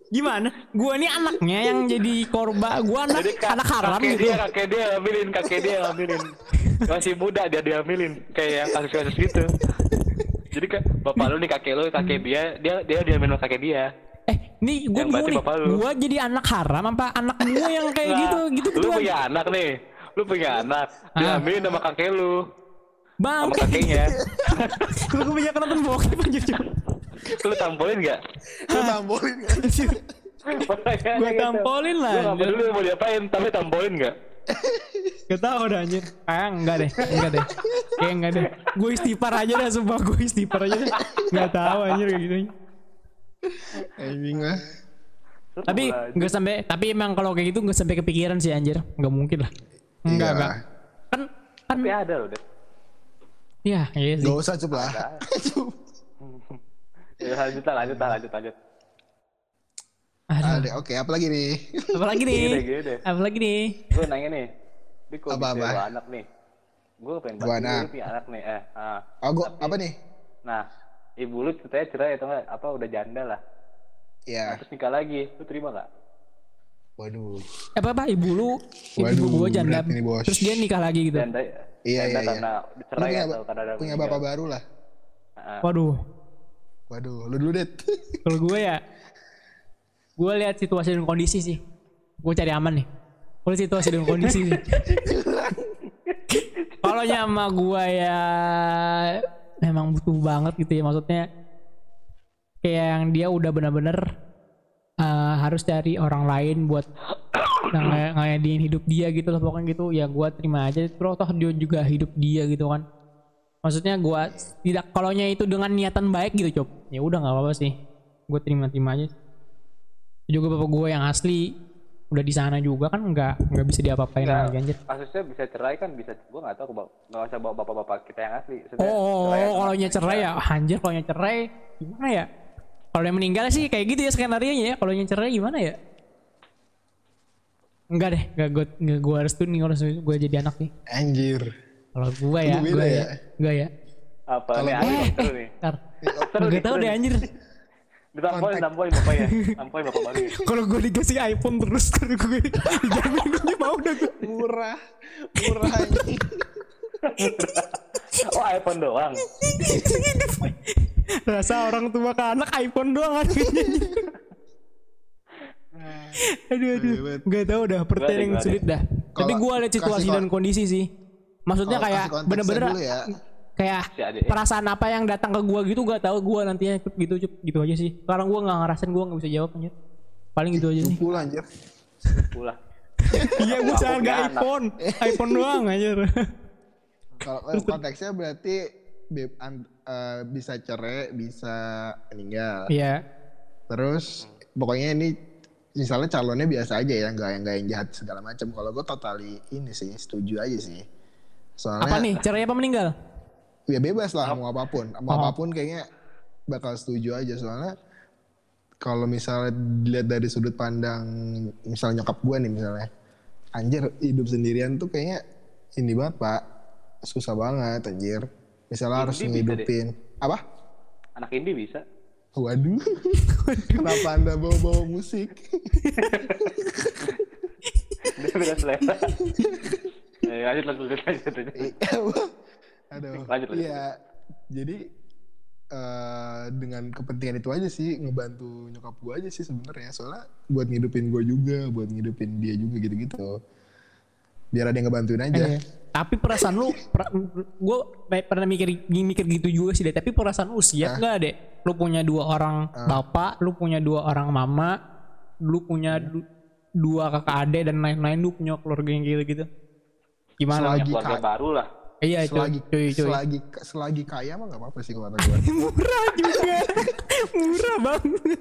[0.10, 4.24] gimana gue ini anaknya yang jadi korban gue anak Jadi kak, anak haram kakek gitu
[4.24, 6.24] dia, kakek dia ambilin, kakek dia ambilin.
[6.82, 9.44] Masih muda dia diambilin, kayak yang kasus-kasus gitu.
[10.50, 13.84] Jadi kan bapak lu nih kakek lu, kakek dia, dia dia diambil sama kakek dia.
[14.26, 15.66] Eh, nih gue Yang mau nih, bapak lu.
[15.78, 19.46] gue jadi anak haram apa anak gue yang kayak Nah, gitu, gitu Lu punya anak
[19.48, 19.70] nih,
[20.12, 21.18] lu punya anak, Ah.
[21.18, 22.34] diambilin sama kakek lu,
[23.16, 24.06] Bang, sama kakeknya.
[25.06, 26.68] gue kebanyakan nonton bokep anjir cuy.
[27.40, 28.20] Lu tampolin gak?
[28.68, 29.60] Lu tampolin kan?
[31.20, 34.16] Gua tampolin lah, Lu gak peduli mau diapain, tapi tampolin gak?
[35.30, 36.02] Gak tau dah anjir.
[36.26, 37.46] Kayak enggak deh, enggak deh.
[37.96, 38.44] Kayak enggak deh.
[38.74, 40.90] Gue istighfar aja dah, sumpah gue istighfar aja deh.
[41.30, 42.36] Gak tau anjir kayak gitu.
[44.00, 44.58] Anjing lah.
[45.60, 45.84] Tapi
[46.16, 48.82] enggak sampai, tapi emang kalau kayak gitu enggak sampai kepikiran sih anjir.
[48.98, 49.52] Enggak mungkin lah.
[50.02, 50.34] Enggak, Iya.
[50.34, 50.54] enggak.
[51.10, 51.22] Kan,
[51.68, 52.42] kan, Tapi ada loh, deh.
[53.62, 54.26] iya, iya sih.
[54.26, 54.56] Gak usah.
[54.58, 55.06] Ya,
[57.32, 58.56] lanjut lah, lanjut lah, lanjut, lanjut.
[60.30, 61.50] Aduh, oke, apa lagi nih?
[61.98, 62.62] apalagi Gini deh, nih?
[62.62, 62.98] gini deh.
[63.02, 63.62] Apalagi nih?
[63.90, 64.46] Gue nanya nih,
[65.10, 65.66] Bi kalau Apa, bisa apa?
[65.68, 66.24] bawa anak nih,
[66.96, 67.84] gue pengen banget anak.
[67.90, 69.00] punya anak nih, eh, ah.
[69.20, 69.92] Oh, gua, apa nih?
[70.40, 70.62] Nah,
[71.16, 73.40] ibu lu ceritanya cerai atau enggak, apa udah janda lah.
[74.24, 75.90] Ya, Terus nikah lagi, lu terima gak?
[76.94, 77.40] waduh.
[77.74, 78.50] apa apa ibu lu
[78.94, 80.28] ibu Waduh, gua janda berat ini, Bos.
[80.28, 82.20] terus dia nikah lagi gitu Janda, Iya, janda iya, iya.
[82.28, 82.52] karena
[82.84, 84.62] cerai punya, atau karena ada punya bapak baru lah.
[85.34, 85.96] Ah, waduh
[86.90, 87.70] Waduh, lu dulu, Det.
[88.26, 88.82] kalau gue ya
[90.20, 91.58] gue lihat situasi dan kondisi sih.
[92.20, 92.86] Gue cari aman nih.
[93.46, 94.58] Gue lihat situasi dan kondisi sih.
[96.84, 98.20] Kalau nyama gue ya
[99.62, 100.84] memang butuh banget gitu ya.
[100.84, 101.22] Maksudnya
[102.60, 103.98] kayak yang dia udah bener-bener
[105.00, 106.90] eh, harus cari orang lain buat
[107.72, 109.94] ng- ngayadin hidup dia gitu loh pokoknya gitu.
[109.94, 111.14] Ya gue terima aja bro.
[111.16, 112.84] Toh dia juga hidup dia gitu kan
[113.60, 114.22] maksudnya gue
[114.64, 116.70] tidak kalau itu dengan niatan baik gitu cop.
[116.92, 117.72] Ya udah nggak apa-apa sih.
[118.30, 119.08] Gue terima-terima aja.
[120.30, 121.70] Juga bapak gue yang asli
[122.10, 124.78] udah di sana juga kan nggak nggak bisa diapa-apain Nggak, lagi anjir.
[124.82, 128.58] Kasusnya bisa cerai kan bisa, gue gak tau, gak usah bawa bapak-bapak kita yang asli.
[128.82, 131.38] Oh, oh, cerai oh kalau nya cerai ya anjir kalau nya cerai
[131.78, 132.26] gimana ya?
[132.90, 135.74] Kalau yang meninggal sih kayak gitu ya skenario nya ya kalau yang cerai gimana ya?
[137.90, 140.70] Enggak deh enggak gue enggak gue harus tuh nih harus gue jadi anak nih.
[140.90, 141.69] Anjir.
[142.00, 142.88] Kalau gue ya gue ya?
[142.88, 143.68] ya enggak ya
[144.24, 145.48] Apa nih, gue- aneh seru nih.
[145.60, 145.76] ntar
[146.48, 147.14] Gak tau deh anjir
[148.10, 149.28] Ditampolin, tampolin bapaknya.
[149.54, 150.18] Tampolin bapak baru.
[150.50, 154.78] Kalau gue dikasih iPhone terus Kalau gue dijamin gue mau udah gue Murah.
[155.38, 155.70] Murah.
[158.32, 159.14] Oh iPhone doang.
[161.30, 163.64] Rasa orang tua ke anak iPhone doang harganya.
[166.50, 167.20] aduh aduh Ribet.
[167.24, 168.82] nggak tahu dah pertanyaan sulit dah
[169.14, 170.86] tapi gue lihat situasi dan kon- kondisi sih
[171.50, 173.00] maksudnya Kalau kayak bener-bener ya.
[173.54, 174.20] kayak Ade.
[174.24, 177.34] perasaan apa yang datang ke gue gitu gak tahu gue nantinya gitu Cup.
[177.42, 179.74] gitu aja sih sekarang gue nggak ngerasain gue nggak bisa jawab anjir
[180.32, 181.44] paling gitu aja sih lah anjir.
[182.30, 182.58] Pulah.
[183.44, 184.32] iya gue Aku harga punya anak.
[184.38, 184.66] iPhone
[185.04, 185.98] iPhone doang anjir
[187.20, 188.56] Kalau konteksnya berarti
[189.08, 191.56] be- an- eh, bisa cerai, bisa
[192.08, 192.72] meninggal.
[192.72, 193.04] iya
[193.68, 195.10] Terus pokoknya ini
[195.72, 198.48] misalnya calonnya biasa aja ya, nggak yang nggak yang jahat segala macam.
[198.50, 200.80] Kalau gue totali ini sih setuju aja sih.
[201.60, 202.14] Soalnya apa nih?
[202.24, 202.88] Cerai apa meninggal?
[203.68, 205.20] Ya bebas lah mau apa pun, mau Oh.
[205.20, 205.84] apa pun kayaknya
[206.48, 207.36] bakal setuju aja.
[207.36, 207.76] Soalnya
[208.80, 209.52] kalau misalnya
[209.84, 211.04] dilihat dari sudut pandang
[211.68, 212.88] misalnya nyokap gue nih misalnya
[213.52, 215.20] anjir hidup sendirian tuh kayaknya
[215.76, 216.42] ini banget pak.
[217.04, 218.24] Susah banget anjir.
[218.72, 219.92] Misalnya harus ngidupin.
[220.24, 220.40] Apa?
[221.20, 221.84] Anak indie bisa.
[222.40, 222.80] waduh.
[223.74, 225.28] Kenapa anda bawa-bawa musik?
[228.20, 228.96] Dia beda selera.
[230.30, 231.34] Eh, lanjut lanjut lanjut lanjut.
[231.34, 231.74] lanjut.
[232.90, 233.58] aduh Lanjut, lanjut.
[233.60, 233.98] iya
[234.48, 234.78] jadi
[235.70, 241.10] eh, dengan kepentingan itu aja sih ngebantu nyokap gue aja sih sebenarnya soalnya buat ngidupin
[241.10, 243.42] gue juga buat ngidupin dia juga gitu-gitu
[244.50, 245.60] biar ada yang ngebantuin aja Iya.
[245.90, 246.70] Tapi perasaan lu,
[247.58, 247.78] gue
[248.22, 249.90] pernah mikir mikir gitu juga sih deh.
[249.92, 251.34] Tapi perasaan lu siap nggak deh?
[251.66, 254.78] Lu punya dua orang bapak, lu punya dua orang mama,
[255.42, 256.30] lu punya du-
[256.70, 258.22] dua kakak adik dan lain-lain.
[258.22, 259.46] Lu punya keluarga yang gitu gitu.
[260.40, 260.60] Gimana?
[260.74, 261.68] Selagi Keluarga ka- baru lah.
[262.00, 262.88] Iya selagi cuy, cuy.
[262.96, 265.04] selagi selagi kaya mah gak apa-apa sih gue
[265.60, 266.58] Murah juga,
[267.36, 268.40] murah banget.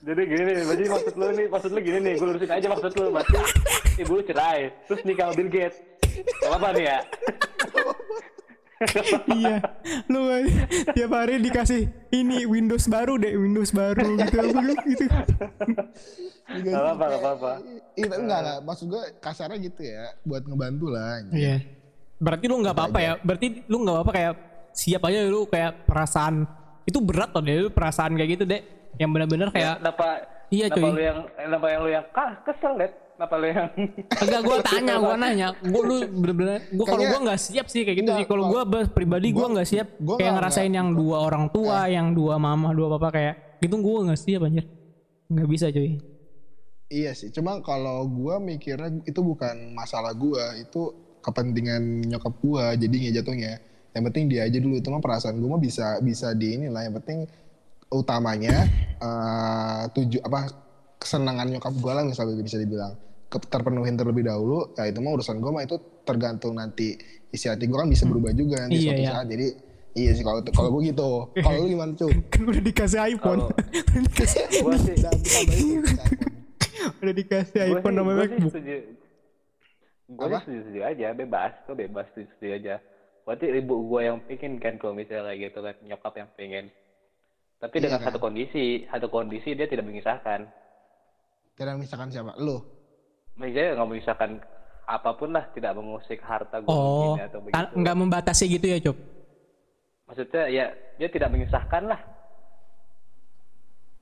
[0.00, 2.92] Jadi gini nih, berarti maksud lu nih, maksud lu gini nih, gue lurusin aja maksud
[2.96, 3.36] lu, berarti
[4.00, 5.76] ibu lu cerai, terus nikah sama Bill Gates.
[6.40, 6.98] Gak apa nih ya?
[9.38, 9.56] Iya,
[10.06, 10.44] lu kan
[10.92, 14.38] tiap hari dikasih ini Windows baru deh, Windows baru gitu,
[14.88, 15.04] gitu.
[16.44, 17.52] Gak apa-apa, gak apa-apa.
[17.94, 21.22] itu enggak lah maksud gue kasarnya gitu ya buat ngebantu lah.
[21.30, 21.62] Iya.
[22.18, 23.12] Berarti lu nggak apa-apa ya?
[23.22, 24.32] Berarti lu nggak apa-apa kayak
[24.74, 26.46] siap aja lu kayak perasaan
[26.84, 28.60] itu berat loh deh lu perasaan kayak gitu deh
[29.00, 30.06] yang benar-benar kayak Kenapa?
[30.52, 30.92] Iya, kenapa cuy.
[30.94, 32.90] lu yang, kenapa yang lu yang kah, kesel deh?
[33.14, 33.70] Kenapa lu yang?
[34.10, 38.02] enggak gua tanya gua nanya gua lu bener-bener gua kalau gua nggak siap sih kayak
[38.02, 40.88] gitu Enggak, sih kalau gua ber- pribadi gua nggak siap gua kayak ngerasain nggak- yang
[40.92, 44.66] dua orang tua yang dua mama dua papa kayak gitu gua nggak siap anjir
[45.30, 46.02] nggak bisa cuy
[46.84, 53.10] Iya sih, cuma kalau gua mikirnya itu bukan masalah gua, itu kepentingan nyokap gua jadinya
[53.10, 53.58] jatuhnya.
[53.90, 56.84] Yang penting dia aja dulu, itu mah perasaan gua mah bisa bisa di inilah.
[56.84, 57.18] Yang penting
[57.88, 58.68] utamanya
[59.00, 60.46] eh tuju apa
[61.04, 62.96] kesenangan nyokap gua lah misalnya bisa dibilang
[63.28, 64.72] terpenuhin terlebih dahulu.
[64.78, 65.76] Ya itu mah urusan gua mah itu
[66.08, 66.96] tergantung nanti
[67.28, 69.10] isi hati gua kan bisa berubah juga nanti Iya, suatu iya.
[69.12, 69.26] saat.
[69.28, 69.46] Jadi
[69.94, 71.10] iya sih kalau kalau gua gitu.
[71.36, 72.14] Kalau lu gimana cuy?
[72.32, 73.40] kan udah dikasih iPhone
[73.92, 74.64] udah dikasih tuh,
[77.00, 78.76] udah dikasih gua iPhone sama MacBook setuju.
[80.04, 82.74] Gue setuju, setuju aja, bebas, gue bebas setuju, setuju aja.
[83.24, 86.64] Berarti ibu gue yang pengen kan kalau misalnya kayak gitu kan, nyokap yang pengen.
[87.56, 88.06] Tapi Iya dengan kan?
[88.12, 90.44] satu kondisi, satu kondisi dia tidak mengisahkan.
[91.54, 92.34] Kira misalkan siapa?
[92.36, 92.58] Lu.
[93.34, 94.30] Misalnya nggak mengisahkan
[94.84, 97.80] apa pun lah, tidak mengusik harta gue oh atau tan- begitu.
[97.80, 98.98] nggak membatasi gitu ya Cuk
[100.04, 102.00] Maksudnya ya dia tidak mengisahkan lah.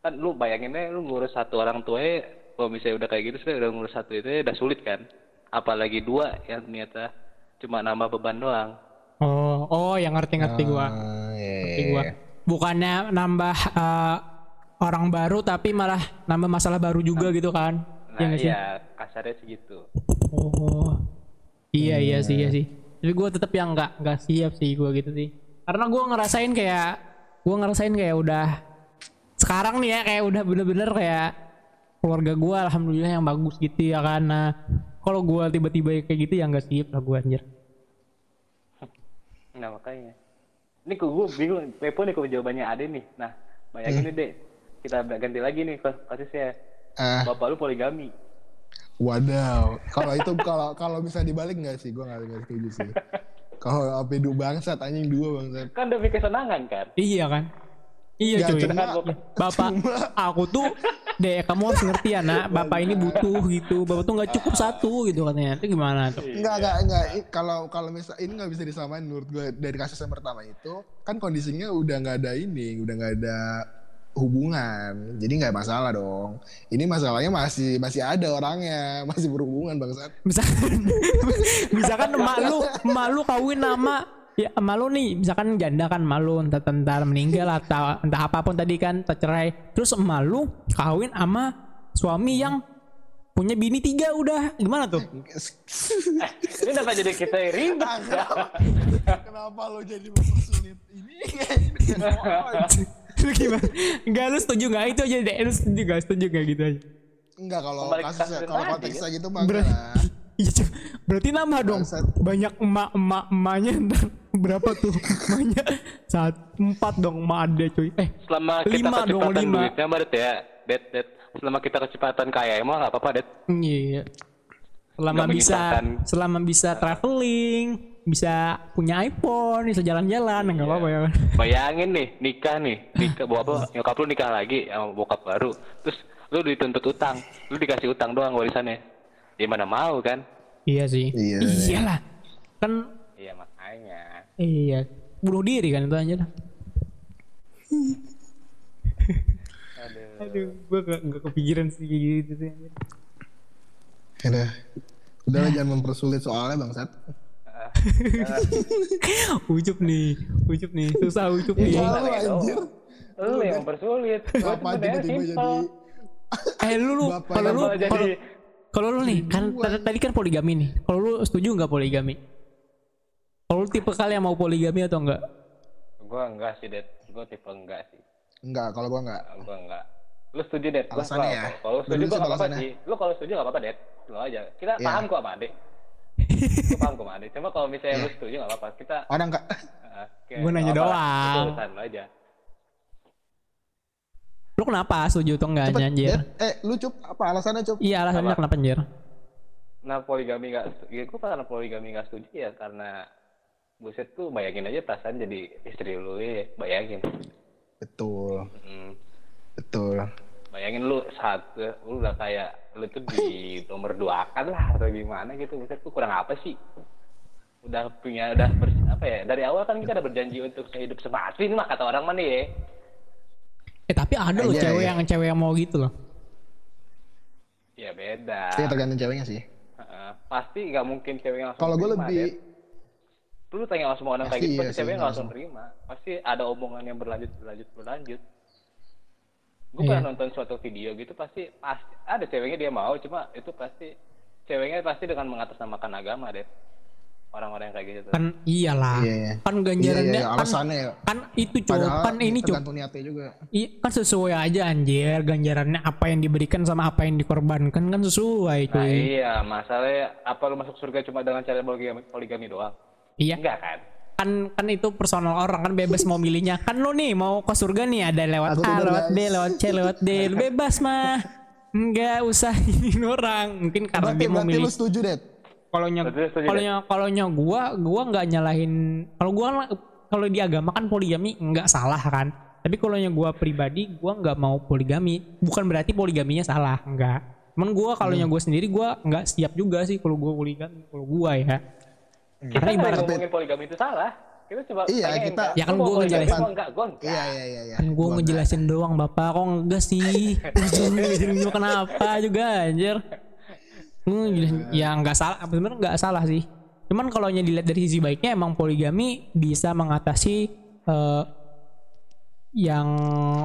[0.03, 3.71] Kan lu bayanginnya lu ngurus satu orang tuanya, kalau misalnya udah kayak gitu sudah udah
[3.71, 5.07] ngurus satu itu ya udah sulit kan.
[5.49, 7.15] Apalagi dua yang ternyata
[7.57, 8.71] cuma nambah beban doang.
[9.21, 12.13] oh oh yang ngerti-ngerti gua Ah, iya, ngerti iya, gua iya.
[12.43, 14.17] bukannya nambah eh,
[14.83, 18.45] orang baru tapi malah nambah masalah baru juga gitu kan Iya Nah sih?
[18.45, 18.61] iya
[18.93, 19.89] kasarnya segitu.
[20.29, 21.01] oh
[21.71, 22.67] iya iya sih iya sih
[22.99, 25.29] tapi gue tetap yang nggak nggak siap sih gue gitu sih
[25.63, 26.91] karena gue ngerasain kayak
[27.41, 28.47] gue ngerasain kayak udah
[29.35, 31.31] sekarang nih ya kayak udah bener-bener kayak
[31.99, 34.49] keluarga gue alhamdulillah yang bagus gitu ya kan nah
[35.01, 37.43] kalau gue tiba-tiba kayak gitu ya nggak siap lah gue anjir
[39.53, 40.17] Nah makanya.
[40.83, 43.05] Ini kok gue bingung, Pepo nih kok jawabannya ada nih.
[43.15, 43.31] Nah
[43.71, 44.31] bayangin nih dek,
[44.83, 46.59] kita ganti lagi nih kas- kasusnya.
[46.95, 48.11] Ah, Bapak lu poligami.
[48.99, 49.81] wadaw.
[49.89, 51.91] Kalau itu kalau kalau bisa dibalik nggak sih?
[51.91, 52.91] Gue nggak nggak setuju sih.
[53.59, 55.71] Kalau apa du bangsat anjing dua bangsat.
[55.71, 56.87] Kan demi kesenangan kan?
[56.95, 57.47] iya kan
[58.17, 59.71] iya Ya, cuy cuma- bapak
[60.13, 60.67] aku tuh
[61.17, 64.93] deh kamu harus ngerti ya nak bapak ini butuh gitu bapak tuh nggak cukup satu
[65.05, 67.05] gitu katanya itu gimana tuh Enggak, enggak, enggak.
[67.13, 70.73] I- Kalau kalau misal ini nggak bisa disamain menurut gue dari kasus yang pertama itu
[71.01, 73.39] kan kondisinya udah nggak ada ini, udah nggak ada
[74.13, 75.17] hubungan.
[75.17, 76.41] Jadi nggak masalah dong.
[76.69, 80.13] Ini masalahnya masih masih ada orangnya, masih berhubungan bangsat.
[80.25, 80.89] misalkan
[81.77, 86.65] misalkan emak lu emak lu kawin nama ya malu nih misalkan janda kan malu entah
[86.65, 91.53] entar meninggal atau entah apa pun tadi kan atau cerai terus malu kawin sama
[91.93, 92.65] suami yang
[93.33, 95.01] punya bini tiga udah gimana tuh
[96.63, 98.01] Ini dapat jadi kita ribet.
[99.03, 101.17] Kenapa lo jadi mempersulit ini?
[103.23, 103.67] Lu gimana
[104.03, 106.81] enggak lu setuju nggak itu aja deh lu setuju nggak setuju nggak gitu aja
[107.35, 109.15] Enggak kalau kasusnya kasus kalau konteksnya kan?
[109.15, 109.95] gitu mah Ber- enggak.
[110.33, 110.69] Iya, Cuk.
[111.05, 111.83] berarti nambah dong.
[112.19, 114.91] Banyak emak-emak emaknya ntar berapa tuh?
[115.29, 115.65] Emaknya
[116.09, 117.89] saat empat dong emak ada cuy.
[117.95, 119.59] Eh, Selama kita Lima dong, lima.
[119.61, 120.33] duitnya, Det ya.
[120.65, 121.05] Det, Det.
[121.37, 123.27] Selama kita kecepatan kaya, emang nggak apa-apa, Det.
[123.55, 124.03] iya.
[124.93, 125.61] Selama bisa
[126.03, 131.01] selama bisa traveling, bisa punya iPhone, bisa jalan-jalan, enggak apa-apa ya.
[131.39, 132.79] Bayangin nih, nikah nih.
[132.99, 135.51] Nikah, bapak, nyokap lu nikah lagi sama bokap baru.
[135.87, 135.99] Terus
[136.35, 137.17] lu dituntut utang.
[137.47, 138.83] Lu dikasih utang doang warisannya.
[139.39, 140.27] Ya mana mau kan?
[140.67, 141.15] Iya sih.
[141.15, 141.39] Iya.
[141.47, 141.99] Iyalah.
[142.59, 142.73] Kan
[143.19, 144.01] Iya makanya.
[144.35, 144.79] iya,
[145.23, 146.29] bunuh diri kan itu aja lah.
[149.83, 150.23] Aduh.
[150.27, 152.49] Aduh, gua gak, gak kepikiran sih kayak gitu sih.
[152.51, 152.73] anjir.
[154.27, 154.49] Udah.
[155.23, 156.91] Udah jangan mempersulit soalnya bangsat.
[159.53, 160.07] Ucup nih,
[160.47, 161.73] ucup nih, susah ucup nih.
[161.73, 162.59] Iya, lu ya, anjir.
[163.15, 164.23] Lu yang mempersulit.
[164.33, 165.53] Gua sebenarnya jadi simpel.
[166.65, 167.63] Eh lu lu kalau lu
[168.73, 169.53] kalau lu nih kan
[169.85, 170.69] tadi- kan poligami nih.
[170.81, 172.17] Kalau lu setuju nggak poligami?
[173.45, 175.21] Kalau lu tipe kali yang mau poligami atau enggak?
[176.03, 176.89] Gua enggak sih, Det.
[177.13, 178.01] Gua tipe enggak sih.
[178.41, 179.23] Enggak, kalau gua enggak.
[179.45, 179.85] Gua enggak.
[180.33, 180.85] Lu setuju, Det?
[180.89, 181.45] Alasannya ya?
[181.61, 182.59] Kalau setuju gua enggak apa-apa alasannya.
[182.59, 182.71] sih.
[182.83, 183.77] Lu kalau setuju enggak apa-apa, Det.
[184.09, 184.41] Lu aja.
[184.57, 184.87] Kita Iya.
[184.89, 185.49] paham kok sama Ade.
[186.79, 187.27] Paham kok sama Ade.
[187.31, 188.69] Cuma kalau misalnya lu setuju enggak apa-apa.
[188.77, 189.45] Kita Orang enggak.
[189.85, 191.35] uh, kayak Gua nanya doang.
[191.35, 192.05] Itu urusan lu aja.
[194.53, 196.19] Lu kenapa setuju atau enggak Cepet, anjir?
[196.39, 197.77] Eh, lu cup apa alasannya cup?
[197.81, 198.39] Iya alasannya Apa?
[198.39, 198.79] kenapa anjir?
[199.83, 200.93] Nah, poligami enggak setuju.
[200.93, 202.91] Ya, gua karena poligami enggak setuju ya karena
[203.83, 206.47] buset tuh bayangin aja perasaan jadi istri lu ya.
[206.55, 207.01] Bayangin.
[207.81, 208.47] Betul.
[208.63, 208.93] Hmm.
[209.53, 209.97] Betul.
[210.49, 213.29] bayangin lu saat lu udah kayak lu tuh di
[213.65, 216.57] nomor dua kan lah atau gimana gitu misalnya tuh kurang apa sih
[217.63, 221.45] udah punya udah ber- apa ya dari awal kan kita udah berjanji untuk hidup semati
[221.45, 222.43] nih mah kata orang mana ya
[223.83, 224.89] Eh tapi ada loh Iya, cewek iya.
[224.89, 225.91] yang cewek yang mau gitu loh.
[227.75, 229.43] ya beda Iya tergantung ceweknya sih.
[229.75, 230.11] Heeh.
[230.29, 232.33] pasti nggak mungkin cewek yang langsung Kalau gue lebih Det.
[233.53, 236.43] lu tanya sama orang kayak Pasti gitu iya pasti sih, cewek langsung terima pasti ada
[236.47, 238.21] omongan yang berlanjut berlanjut berlanjut
[239.73, 239.89] gue Iya.
[239.89, 243.97] pernah nonton suatu video gitu pasti pasti ada ceweknya dia mau cuma itu pasti
[244.45, 246.45] ceweknya pasti dengan mengatasnamakan agama deh
[247.33, 249.01] orang-orang yang kayak gitu Kan iyalah.
[249.01, 249.33] Iya, iya.
[249.41, 250.93] Kan Iya, ganjarannya iya, iya, kan, ya.
[251.01, 253.27] kan itu cowok Padahal kan ini juga.
[253.49, 258.61] Iya kan sesuai aja anjir ganjarannya apa yang diberikan sama apa yang dikorbankan kan sesuai
[258.69, 258.93] Nah cuy.
[259.17, 262.77] iya, masalahnya apa lu masuk surga cuma dengan cara poligami, poligami doang?
[263.17, 263.41] Iya.
[263.41, 263.79] Enggak kan?
[264.23, 266.63] Kan kan itu personal orang kan bebas mau milihnya.
[266.63, 269.31] Kan lu nih mau ke surga nih ada lewat Aku A, lewat B, guys.
[269.35, 270.09] lewat C, lewat D.
[270.31, 271.19] Lu bebas mah.
[271.73, 273.67] Enggak usah ini orang.
[273.67, 275.19] Mungkin karena Berarti, dia mau berarti milih lu setuju, Det?
[275.73, 275.89] kalau
[276.45, 278.73] kalau kalau nya gua gua nggak nyalahin
[279.17, 279.65] kalau gua
[280.13, 282.29] kalau di agama kan poligami nggak salah kan
[282.61, 287.25] tapi kalau nya gua pribadi gua nggak mau poligami bukan berarti poligaminya salah enggak
[287.57, 288.29] cuman gua kalau Hmm.
[288.29, 291.65] gua sendiri gua nggak siap juga sih kalau gua poligami kalau gua ya
[292.43, 294.11] Kita karena nggak ibarat ngomongin poligami itu salah.
[294.43, 296.43] Kita coba Iya, kita- Ya kan gua poligami ngejelasin.
[296.51, 296.69] enggak?
[296.75, 297.07] Gua enggak.
[297.09, 297.75] Iya, iya, iya, iya.
[297.79, 302.97] kan gua Gua ngejelasin doang bapak kok enggak sih ngejelasin gua kenapa juga anjir
[304.03, 306.43] ngejelasin, ya nggak salah sebenarnya nggak salah sih
[306.91, 310.51] cuman kalau dilihat dari sisi baiknya emang poligami bisa mengatasi
[310.83, 311.23] eh,
[312.53, 312.89] yang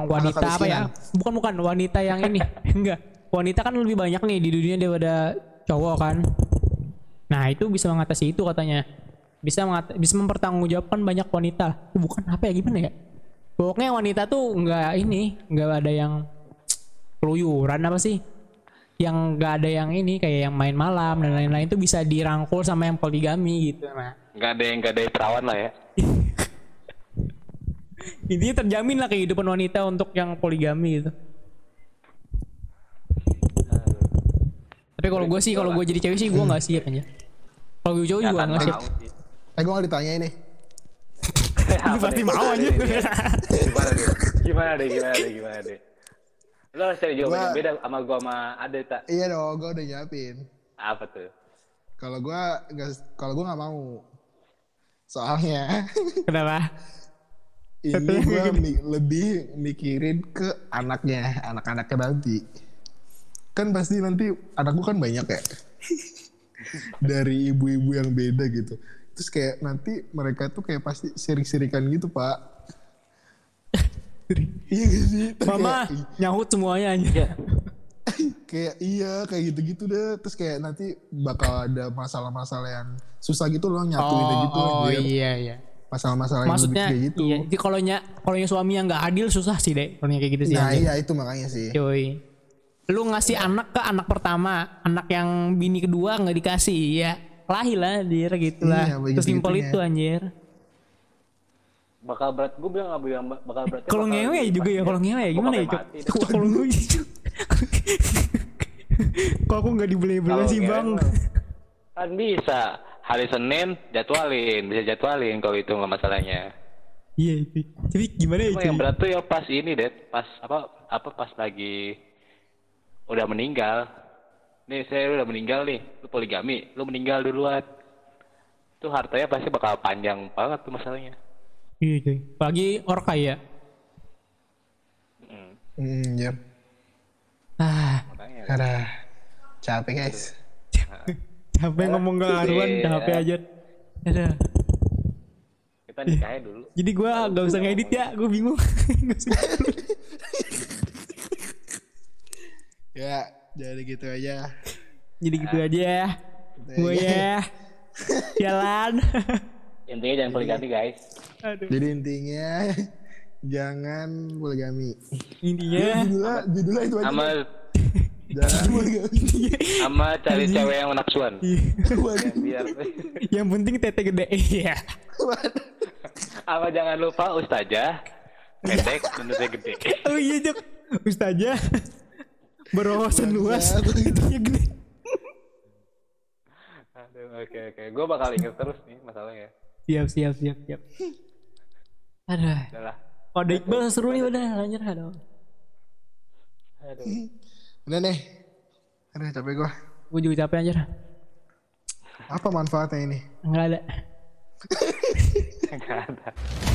[0.04, 0.80] wanita apa ya
[1.16, 2.42] bukan bukan wanita yang ini
[2.76, 2.98] enggak
[3.30, 5.14] wanita kan lebih banyak nih di dunia daripada
[5.64, 6.16] cowok kan
[7.28, 8.84] nah itu bisa mengatasi itu katanya.
[9.38, 11.94] Bisa mengat bisa mempertanggungjawabkan banyak wanita.
[11.94, 12.92] Bukan apa ya gimana ya?
[13.54, 16.12] Pokoknya wanita tuh nggak ini nggak ada yang
[17.22, 18.18] keluyuran apa sih?
[18.98, 22.90] Yang nggak ada yang ini kayak yang main malam dan lain-lain itu bisa dirangkul sama
[22.90, 24.18] yang poligami gitu nah.
[24.34, 25.70] Enggak ada yang enggak ada yang perawan lah ya.
[28.32, 31.10] intinya terjamin lah kehidupan wanita untuk yang poligami gitu.
[34.98, 37.02] Tapi kalau gue sih kalau gue jadi cewek sih gue nggak siap aja
[37.88, 39.10] kalau gue cowok juga Nggak nggak akan siap mau sih.
[39.56, 40.28] Eh, gue gak ditanya ini.
[41.88, 44.08] Apa pasti mau aja Gimana deh?
[44.44, 44.86] Gimana deh?
[44.88, 45.30] Gimana deh?
[45.32, 45.78] Gimana deh?
[46.68, 49.00] Lo harus cari jawaban Gua- yang beda sama gua sama Ade tak?
[49.08, 50.36] Iya dong, gue udah nyiapin.
[50.76, 51.30] Apa tuh?
[51.96, 53.80] Kalau gue nggak, kalau gue nggak mau.
[55.04, 55.88] Soalnya
[56.28, 56.68] kenapa
[57.80, 62.36] ini gue mi- lebih mikirin ke anaknya, anak-anaknya nanti.
[63.50, 65.40] Kan pasti nanti anak gue kan banyak ya.
[67.10, 68.74] Dari ibu-ibu yang beda gitu.
[69.12, 72.38] terus kayak nanti mereka tuh kayak pasti sirik-sirikan gitu pak
[74.70, 77.08] iya gak sih Terus Mama kayak, nyahut semuanya aja.
[77.08, 77.26] Iya.
[78.50, 83.84] kayak iya kayak gitu-gitu deh terus kayak nanti bakal ada masalah-masalah yang susah gitu loh
[83.84, 85.02] nyatuin Oh, gitu oh anjir.
[85.04, 85.56] iya iya.
[85.88, 89.02] masalah-masalah yang lebih Maksudnya kayak gitu iya, jadi kalau nya kalau yang suami yang nggak
[89.02, 90.56] adil susah sih deh kalau kayak gitu sih.
[90.56, 90.80] nah anjir.
[90.84, 92.04] iya itu makanya sih Cuy.
[92.88, 97.12] Lu ngasih anak ke anak pertama, anak yang bini kedua nggak dikasih, ya
[97.44, 98.84] lahir lah anjir gitu lah.
[98.88, 99.68] Iya, Sesimpel gitunya.
[99.68, 100.22] itu anjir.
[101.98, 105.32] bakal berat gue bilang nggak bilang bakal berat Kalau ngewe juga ya, kalau ngewe ya
[105.34, 105.82] gimana ya, Cok?
[106.24, 106.68] Kalau ngewe
[109.44, 110.88] Kalau aku nggak dibelah-belah sih, Bang.
[111.98, 112.60] kan bisa
[113.02, 116.54] hari Senin jadwalin bisa jadwalin kalau itu nggak masalahnya
[117.18, 117.66] Iya, itu.
[117.90, 121.98] Tapi gimana ya, yang berat tuh ya pas ini deh pas apa apa pas lagi
[123.08, 123.88] udah meninggal
[124.64, 127.64] nih saya udah meninggal nih lu poligami lu meninggal duluan
[128.78, 131.14] tuh hartanya pasti bakal panjang banget tuh masalahnya
[131.78, 132.18] Iya, cuy.
[132.34, 133.34] Apalagi orang kaya.
[135.22, 136.32] Mm, hmm ya
[137.54, 138.02] Ah,
[138.50, 138.70] ada
[139.58, 140.34] capek guys
[141.54, 142.82] capek ngomong gak karuan, Iya.
[142.82, 143.36] capek aja.
[144.02, 144.26] Ada.
[145.86, 148.58] kita nikahnya dulu Jadi gua gak usah ngedit ya, gue bingung.
[149.06, 149.38] Nggak usah.
[152.98, 153.18] Ya
[153.54, 154.36] jadi gitu aja.
[155.18, 156.08] Jadi gitu aja ya.
[156.74, 157.38] Gue ya.
[158.42, 159.02] Jalan.
[159.88, 160.98] intinya jangan poligami guys.
[161.42, 161.66] Aduh.
[161.70, 162.50] jadi intinya
[163.42, 164.08] jangan
[164.38, 164.94] poligami.
[165.42, 165.86] Intinya.
[166.06, 167.06] Judulnya judulnya itu aja.
[167.10, 167.26] Sama
[168.70, 169.18] poligami.
[169.78, 171.34] Sama cari cewek yang nafsuan
[171.98, 172.32] Waduh.
[172.38, 172.64] biar
[173.30, 174.26] yang penting tete gede.
[174.30, 174.74] Iya.
[176.46, 178.02] sama jangan lupa ustazah.
[178.58, 179.72] Pendek menurutnya gede.
[180.06, 180.58] Oh iya Jok.
[181.06, 181.58] Ustazah
[182.70, 183.72] berwawasan luas.
[183.72, 184.62] Tetenya gede.
[186.90, 189.48] Aduh, oke oke gue bakal inget terus nih masalahnya
[189.84, 190.80] Siap siap siap siap.
[192.26, 192.58] Aduh.
[192.68, 192.96] udah lah
[193.30, 195.14] Oh, ada Iqbal seru nih udah lanjut aduh.
[196.80, 197.06] aduh
[197.86, 198.18] udah nih
[199.12, 199.70] aduh capek gua
[200.08, 200.76] Gue juga capek anjir.
[202.26, 203.80] apa manfaatnya ini Enggak ada.
[205.70, 206.28] nggak ada